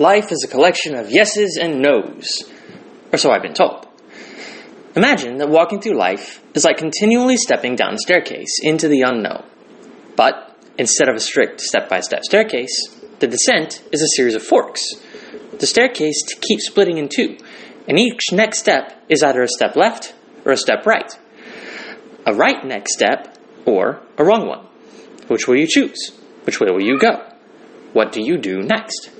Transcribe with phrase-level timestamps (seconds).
[0.00, 2.50] life is a collection of yeses and nos,
[3.12, 3.86] or so I've been told.
[4.96, 9.44] Imagine that walking through life is like continually stepping down a staircase into the unknown.
[10.16, 14.42] But instead of a strict step by step staircase, the descent is a series of
[14.42, 14.82] forks.
[15.58, 17.36] The staircase keeps splitting in two,
[17.86, 20.14] and each next step is either a step left
[20.46, 21.12] or a step right.
[22.26, 23.36] A right next step
[23.66, 24.66] or a wrong one.
[25.28, 26.18] Which will you choose?
[26.44, 27.30] Which way will you go?
[27.92, 29.10] What do you do next?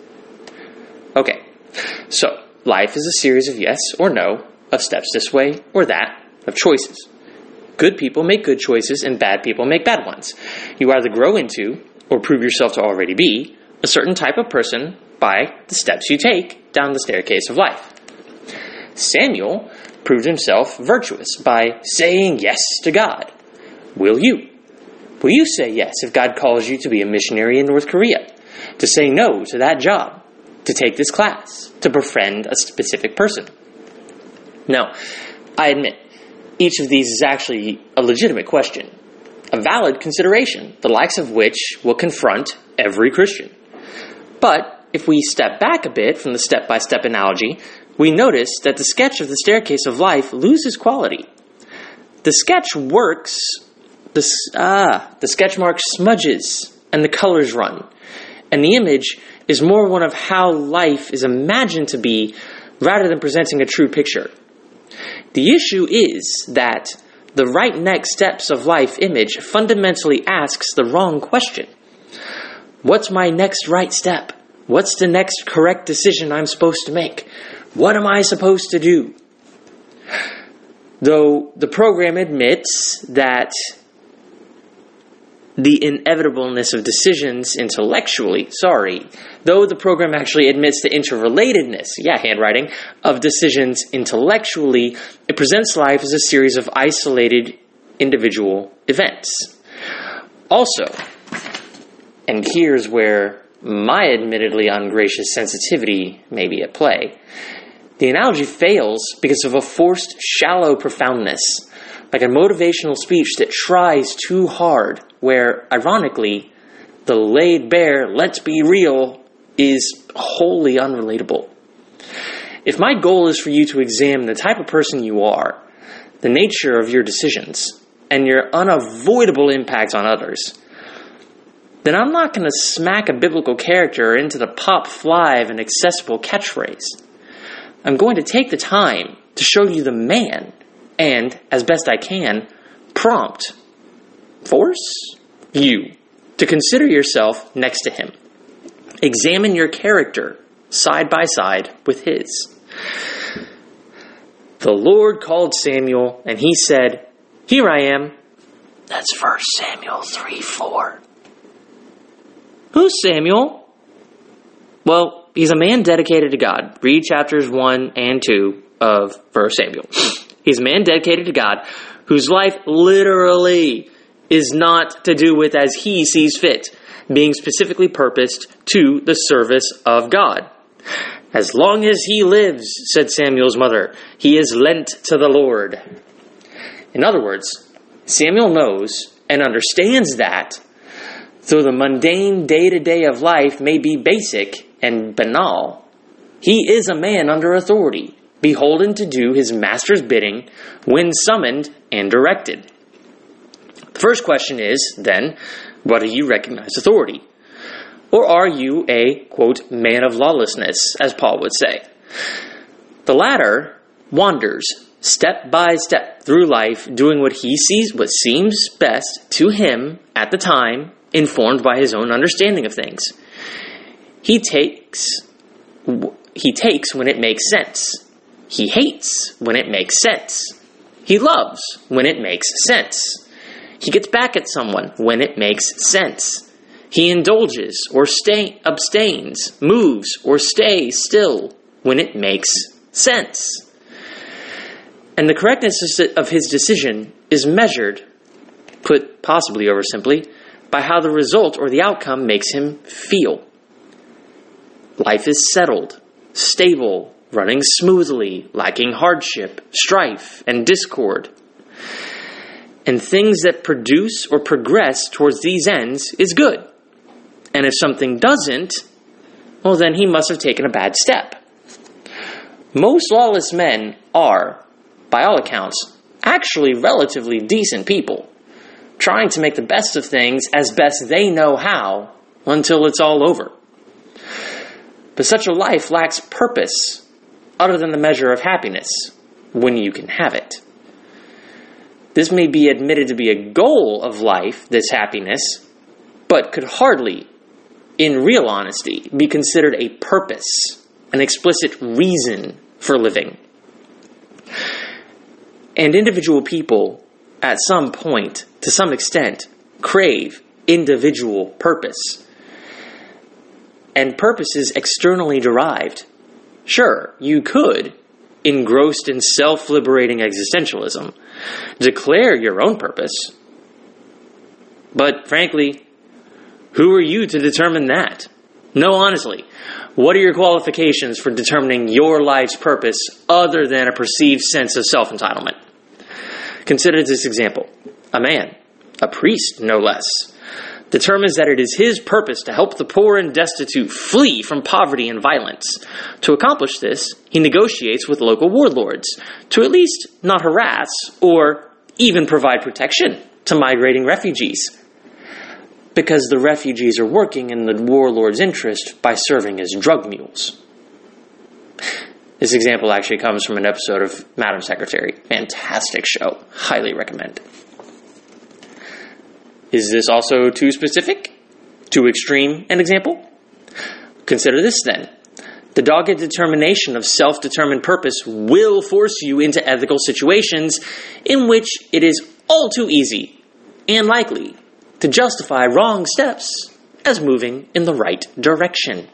[2.11, 6.23] So life is a series of yes or no, of steps this way or that,
[6.47, 7.09] of choices.
[7.77, 10.35] Good people make good choices and bad people make bad ones.
[10.79, 14.97] You either grow into, or prove yourself to already be, a certain type of person
[15.19, 17.95] by the steps you take down the staircase of life.
[18.95, 19.71] Samuel
[20.05, 23.33] proved himself virtuous by saying yes to God.
[23.97, 24.49] Will you?
[25.23, 28.27] Will you say yes if God calls you to be a missionary in North Korea?
[28.79, 30.20] To say no to that job?
[30.65, 31.73] To take this class?
[31.81, 33.47] To befriend a specific person?
[34.69, 34.95] Now,
[35.59, 35.95] I admit,
[36.59, 38.91] each of these is actually a legitimate question,
[39.53, 43.51] a valid consideration, the likes of which will confront every Christian.
[44.41, 47.59] But if we step back a bit from the step by step analogy,
[47.99, 51.27] we notice that the sketch of the staircase of life loses quality.
[52.23, 53.39] The sketch works,
[54.15, 57.87] the, ah, the sketch mark smudges and the colors run.
[58.53, 59.19] And the image
[59.51, 62.37] is more one of how life is imagined to be
[62.81, 64.31] rather than presenting a true picture.
[65.33, 66.95] The issue is that
[67.35, 71.67] the right next steps of life image fundamentally asks the wrong question.
[72.83, 74.33] What's my next right step?
[74.69, 77.29] What's the next correct decision I'm supposed to make?
[77.75, 79.15] What am I supposed to do?
[81.03, 83.53] Though the program admits that
[85.65, 89.07] the inevitableness of decisions intellectually, sorry,
[89.45, 92.71] though the program actually admits the interrelatedness, yeah, handwriting,
[93.03, 94.97] of decisions intellectually,
[95.29, 97.59] it presents life as a series of isolated
[97.99, 99.29] individual events.
[100.51, 100.85] Also,
[102.29, 107.19] and here's where my admittedly ungracious sensitivity may be at play.
[107.99, 111.41] The analogy fails because of a forced, shallow profoundness,
[112.13, 116.53] like a motivational speech that tries too hard, where, ironically,
[117.07, 119.23] the laid bare, let's be real,
[119.57, 121.49] is wholly unrelatable.
[122.65, 125.63] If my goal is for you to examine the type of person you are,
[126.21, 130.59] the nature of your decisions, and your unavoidable impact on others,
[131.85, 135.61] then I'm not going to smack a biblical character into the pop fly of an
[135.61, 136.85] accessible catchphrase.
[137.85, 140.53] I'm going to take the time to show you the man
[140.99, 142.49] and, as best I can,
[142.95, 143.55] prompt,
[144.45, 145.17] force
[145.53, 145.95] you
[146.39, 148.13] to consider yourself next to him.
[149.03, 150.39] Examine your character
[150.71, 152.57] side by side with his.
[154.61, 157.09] The Lord called Samuel, and he said,
[157.47, 158.13] Here I am.
[158.87, 161.01] That's 1 Samuel 3 4.
[162.73, 163.69] Who's Samuel?
[164.85, 166.79] Well, he's a man dedicated to God.
[166.83, 169.87] Read chapters 1 and 2 of 1 Samuel.
[170.43, 171.67] He's a man dedicated to God
[172.07, 173.89] whose life literally
[174.31, 176.69] is not to do with as he sees fit,
[177.13, 180.49] being specifically purposed to the service of God.
[181.35, 185.81] As long as he lives, said Samuel's mother, he is lent to the Lord.
[186.95, 187.71] In other words,
[188.07, 190.61] Samuel knows and understands that
[191.51, 195.85] Though the mundane day to day of life may be basic and banal,
[196.41, 200.49] he is a man under authority, beholden to do his master's bidding
[200.85, 202.71] when summoned and directed.
[204.01, 205.37] First question is, then,
[205.83, 207.23] what do you recognize authority?
[208.11, 211.83] Or are you a, quote, man of lawlessness, as Paul would say?
[213.05, 213.77] The latter
[214.11, 214.65] wanders
[215.01, 220.31] step by step through life, doing what he sees, what seems best to him at
[220.31, 223.03] the time, informed by his own understanding of things.
[224.23, 225.07] He takes
[226.35, 228.07] he takes when it makes sense.
[228.49, 230.45] He hates when it makes sense.
[231.05, 233.29] He loves when it makes sense.
[233.81, 236.51] He gets back at someone when it makes sense.
[236.91, 242.49] He indulges or stay, abstains, moves or stays still when it makes
[242.93, 243.49] sense.
[245.17, 248.03] And the correctness of his decision is measured,
[248.83, 250.27] put possibly over simply,
[250.71, 253.45] by how the result or the outcome makes him feel.
[254.99, 256.01] Life is settled,
[256.33, 261.29] stable, running smoothly, lacking hardship, strife, and discord.
[262.87, 266.67] And things that produce or progress towards these ends is good.
[267.53, 268.73] And if something doesn't,
[269.63, 271.35] well, then he must have taken a bad step.
[272.73, 274.65] Most lawless men are,
[275.11, 278.29] by all accounts, actually relatively decent people,
[278.99, 282.13] trying to make the best of things as best they know how
[282.47, 283.53] until it's all over.
[285.17, 287.07] But such a life lacks purpose
[287.59, 288.89] other than the measure of happiness
[289.53, 290.55] when you can have it.
[292.15, 295.41] This may be admitted to be a goal of life, this happiness,
[296.29, 297.29] but could hardly,
[297.99, 303.37] in real honesty, be considered a purpose, an explicit reason for living.
[305.77, 307.05] And individual people,
[307.43, 309.49] at some point, to some extent,
[309.81, 312.27] crave individual purpose.
[313.95, 316.07] And purpose is externally derived.
[316.65, 317.93] Sure, you could,
[318.45, 321.15] engrossed in self liberating existentialism,
[321.79, 323.13] declare your own purpose.
[324.95, 325.87] But frankly,
[326.73, 328.27] who are you to determine that?
[328.75, 329.45] No, honestly,
[329.95, 332.97] what are your qualifications for determining your life's purpose
[333.29, 335.59] other than a perceived sense of self entitlement?
[336.65, 337.69] Consider this example
[338.13, 338.55] a man,
[339.03, 340.05] a priest no less,
[340.91, 345.09] determines that it is his purpose to help the poor and destitute flee from poverty
[345.09, 345.65] and violence.
[346.23, 349.09] To accomplish this, he negotiates with local warlords
[349.51, 350.89] to at least not harass
[351.21, 354.77] or even provide protection to migrating refugees.
[355.95, 360.63] Because the refugees are working in the warlord's interest by serving as drug mules.
[362.39, 365.13] This example actually comes from an episode of Madam Secretary.
[365.29, 366.39] Fantastic show.
[366.53, 367.41] Highly recommend.
[369.73, 371.33] Is this also too specific?
[371.91, 373.29] Too extreme an example?
[374.27, 375.09] Consider this then.
[375.75, 380.81] The dogged determination of self determined purpose will force you into ethical situations
[381.25, 383.41] in which it is all too easy
[383.89, 384.57] and likely
[384.99, 386.71] to justify wrong steps
[387.05, 389.09] as moving in the right direction.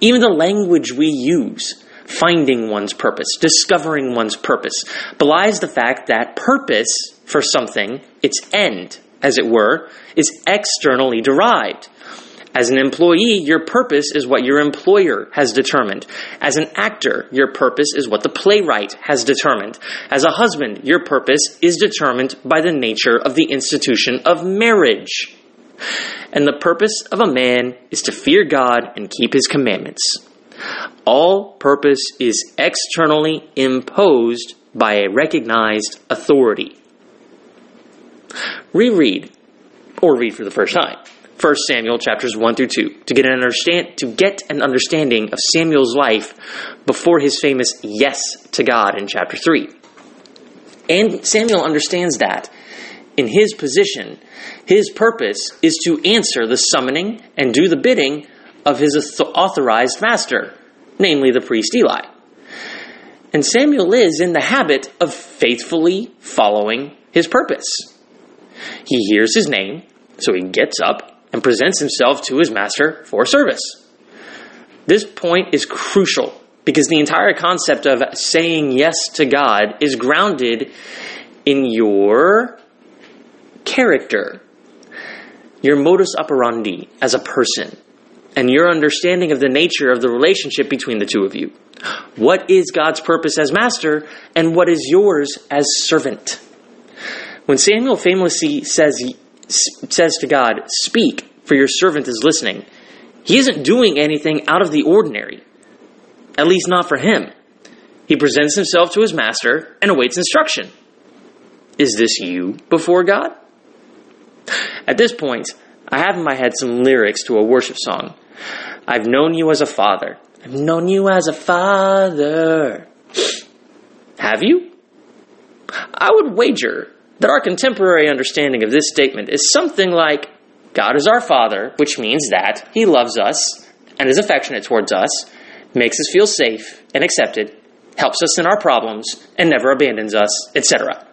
[0.00, 4.84] Even the language we use, finding one's purpose, discovering one's purpose,
[5.18, 6.94] belies the fact that purpose
[7.24, 11.88] for something, its end, as it were, is externally derived.
[12.56, 16.06] As an employee, your purpose is what your employer has determined.
[16.40, 19.78] As an actor, your purpose is what the playwright has determined.
[20.10, 25.36] As a husband, your purpose is determined by the nature of the institution of marriage.
[26.32, 30.16] And the purpose of a man is to fear God and keep his commandments.
[31.04, 36.78] All purpose is externally imposed by a recognized authority
[38.72, 39.32] reread
[40.02, 40.98] or read for the first time
[41.40, 45.38] 1 Samuel chapters 1 through 2 to get an understand to get an understanding of
[45.52, 46.34] Samuel's life
[46.86, 49.68] before his famous yes to God in chapter 3.
[50.88, 52.50] And Samuel understands that
[53.16, 54.18] in his position,
[54.66, 58.26] his purpose is to answer the summoning and do the bidding
[58.64, 60.54] of his authorized master,
[60.98, 62.00] namely the priest Eli.
[63.32, 67.66] And Samuel is in the habit of faithfully following his purpose.
[68.86, 69.82] He hears his name,
[70.18, 73.60] so he gets up and presents himself to his master for service.
[74.86, 80.72] This point is crucial because the entire concept of saying yes to God is grounded
[81.44, 82.58] in your
[83.64, 84.42] character,
[85.62, 87.76] your modus operandi as a person,
[88.36, 91.52] and your understanding of the nature of the relationship between the two of you.
[92.16, 96.40] What is God's purpose as master, and what is yours as servant?
[97.46, 99.02] When Samuel famously says,
[99.48, 102.64] says to God, Speak, for your servant is listening,
[103.24, 105.42] he isn't doing anything out of the ordinary,
[106.36, 107.30] at least not for him.
[108.06, 110.70] He presents himself to his master and awaits instruction.
[111.78, 113.32] Is this you before God?
[114.86, 115.48] At this point,
[115.88, 118.14] I have in my head some lyrics to a worship song.
[118.86, 120.18] I've known you as a father.
[120.44, 122.86] I've known you as a father.
[124.18, 124.72] Have you?
[125.92, 130.28] I would wager that our contemporary understanding of this statement is something like
[130.74, 133.66] God is our Father, which means that He loves us
[133.98, 135.08] and is affectionate towards us,
[135.74, 137.56] makes us feel safe and accepted,
[137.96, 141.06] helps us in our problems, and never abandons us, etc.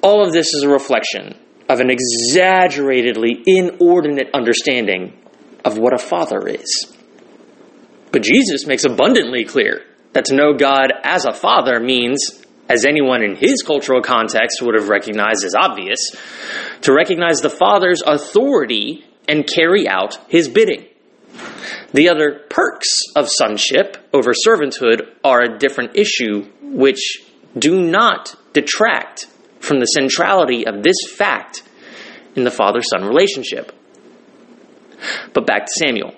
[0.00, 1.36] All of this is a reflection
[1.68, 5.18] of an exaggeratedly inordinate understanding
[5.64, 6.94] of what a father is.
[8.10, 9.82] But Jesus makes abundantly clear
[10.14, 12.37] that to know God as a father means
[12.68, 15.98] as anyone in his cultural context would have recognized as obvious,
[16.82, 20.86] to recognize the Father's authority and carry out his bidding.
[21.92, 27.22] The other perks of sonship over servanthood are a different issue, which
[27.58, 29.26] do not detract
[29.60, 31.62] from the centrality of this fact
[32.36, 33.72] in the father son relationship.
[35.32, 36.14] But back to Samuel.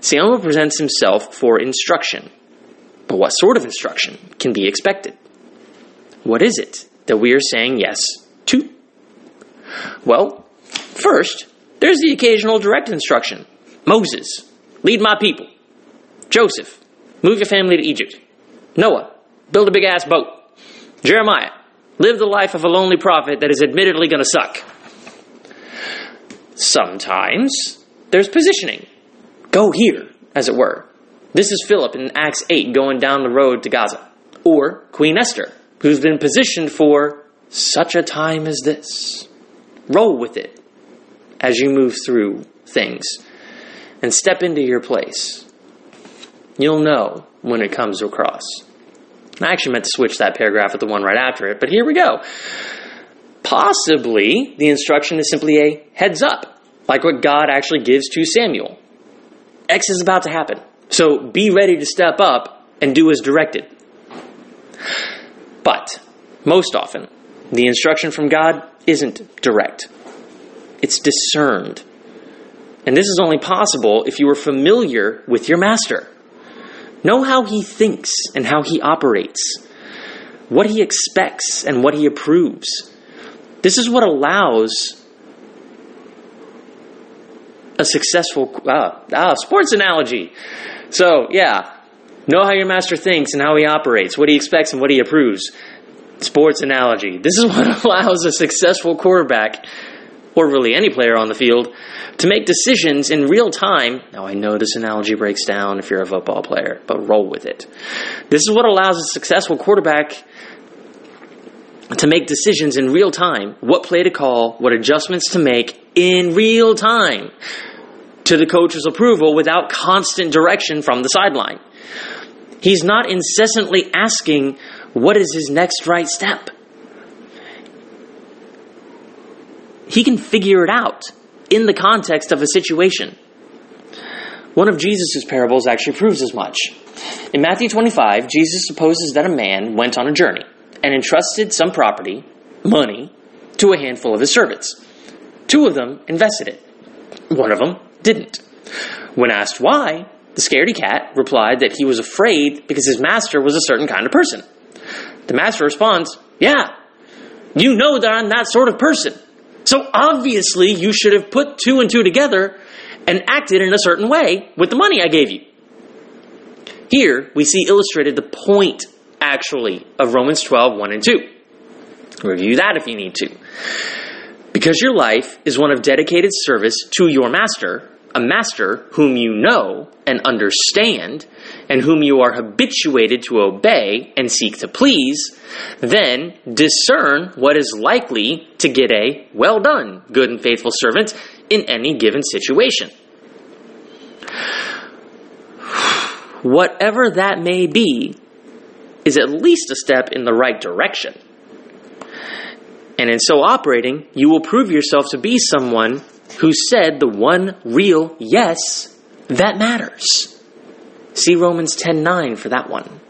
[0.00, 2.30] Samuel presents himself for instruction.
[3.08, 5.16] But what sort of instruction can be expected?
[6.24, 8.00] What is it that we are saying yes
[8.46, 8.70] to?
[10.04, 11.46] Well, first,
[11.80, 13.46] there's the occasional direct instruction
[13.86, 14.50] Moses,
[14.82, 15.46] lead my people.
[16.30, 16.80] Joseph,
[17.22, 18.16] move your family to Egypt.
[18.76, 19.14] Noah,
[19.52, 20.26] build a big ass boat.
[21.02, 21.50] Jeremiah,
[21.98, 24.58] live the life of a lonely prophet that is admittedly going to suck.
[26.54, 28.86] Sometimes there's positioning.
[29.50, 30.86] Go here, as it were.
[31.34, 34.08] This is Philip in Acts 8 going down the road to Gaza.
[34.44, 35.52] Or Queen Esther,
[35.84, 39.28] who's been positioned for such a time as this.
[39.86, 40.58] Roll with it
[41.38, 43.04] as you move through things
[44.00, 45.44] and step into your place.
[46.56, 48.40] You'll know when it comes across.
[49.42, 51.84] I actually meant to switch that paragraph with the one right after it, but here
[51.84, 52.22] we go.
[53.42, 58.78] Possibly the instruction is simply a heads up, like what God actually gives to Samuel.
[59.68, 63.73] X is about to happen, so be ready to step up and do as directed.
[65.64, 65.98] But
[66.44, 67.08] most often,
[67.50, 69.88] the instruction from God isn't direct,
[70.80, 71.82] it's discerned.
[72.86, 76.06] And this is only possible if you are familiar with your master.
[77.02, 79.66] Know how he thinks and how he operates,
[80.50, 82.68] what he expects and what he approves.
[83.62, 85.02] This is what allows
[87.78, 90.32] a successful uh, uh, sports analogy.
[90.90, 91.73] So, yeah,
[92.26, 95.00] know how your master thinks and how he operates, what he expects and what he
[95.00, 95.52] approves.
[96.18, 97.18] Sports analogy.
[97.18, 99.66] This is what allows a successful quarterback,
[100.34, 101.74] or really any player on the field,
[102.18, 104.00] to make decisions in real time.
[104.12, 107.46] Now, I know this analogy breaks down if you're a football player, but roll with
[107.46, 107.66] it.
[108.30, 110.12] This is what allows a successful quarterback
[111.98, 116.34] to make decisions in real time what play to call, what adjustments to make in
[116.34, 117.30] real time
[118.24, 121.60] to the coach's approval without constant direction from the sideline.
[122.60, 124.58] He's not incessantly asking,
[124.94, 126.50] what is his next right step?
[129.86, 131.02] He can figure it out
[131.50, 133.16] in the context of a situation.
[134.54, 136.56] One of Jesus' parables actually proves as much.
[137.32, 140.44] In Matthew 25, Jesus supposes that a man went on a journey
[140.82, 142.24] and entrusted some property,
[142.64, 143.12] money,
[143.58, 144.84] to a handful of his servants.
[145.48, 146.62] Two of them invested it.
[147.28, 148.38] One of them didn't.
[149.14, 153.54] When asked why, the scaredy cat replied that he was afraid because his master was
[153.54, 154.42] a certain kind of person.
[155.26, 156.74] The master responds, Yeah,
[157.54, 159.14] you know that I'm that sort of person.
[159.64, 162.58] So obviously you should have put two and two together
[163.06, 165.42] and acted in a certain way with the money I gave you.
[166.90, 168.84] Here we see illustrated the point,
[169.20, 171.14] actually, of Romans 12, 1 and 2.
[172.24, 173.36] Review that if you need to.
[174.52, 179.34] Because your life is one of dedicated service to your master, a master whom you
[179.34, 181.26] know and understand,
[181.68, 185.38] and whom you are habituated to obey and seek to please,
[185.80, 191.14] then discern what is likely to get a well done, good and faithful servant
[191.50, 192.90] in any given situation.
[196.42, 198.14] Whatever that may be,
[199.04, 201.14] is at least a step in the right direction.
[202.98, 206.02] And in so operating, you will prove yourself to be someone
[206.40, 208.94] who said the one real yes
[209.28, 210.38] that matters.
[211.14, 213.00] See Romans 10:9 for that one.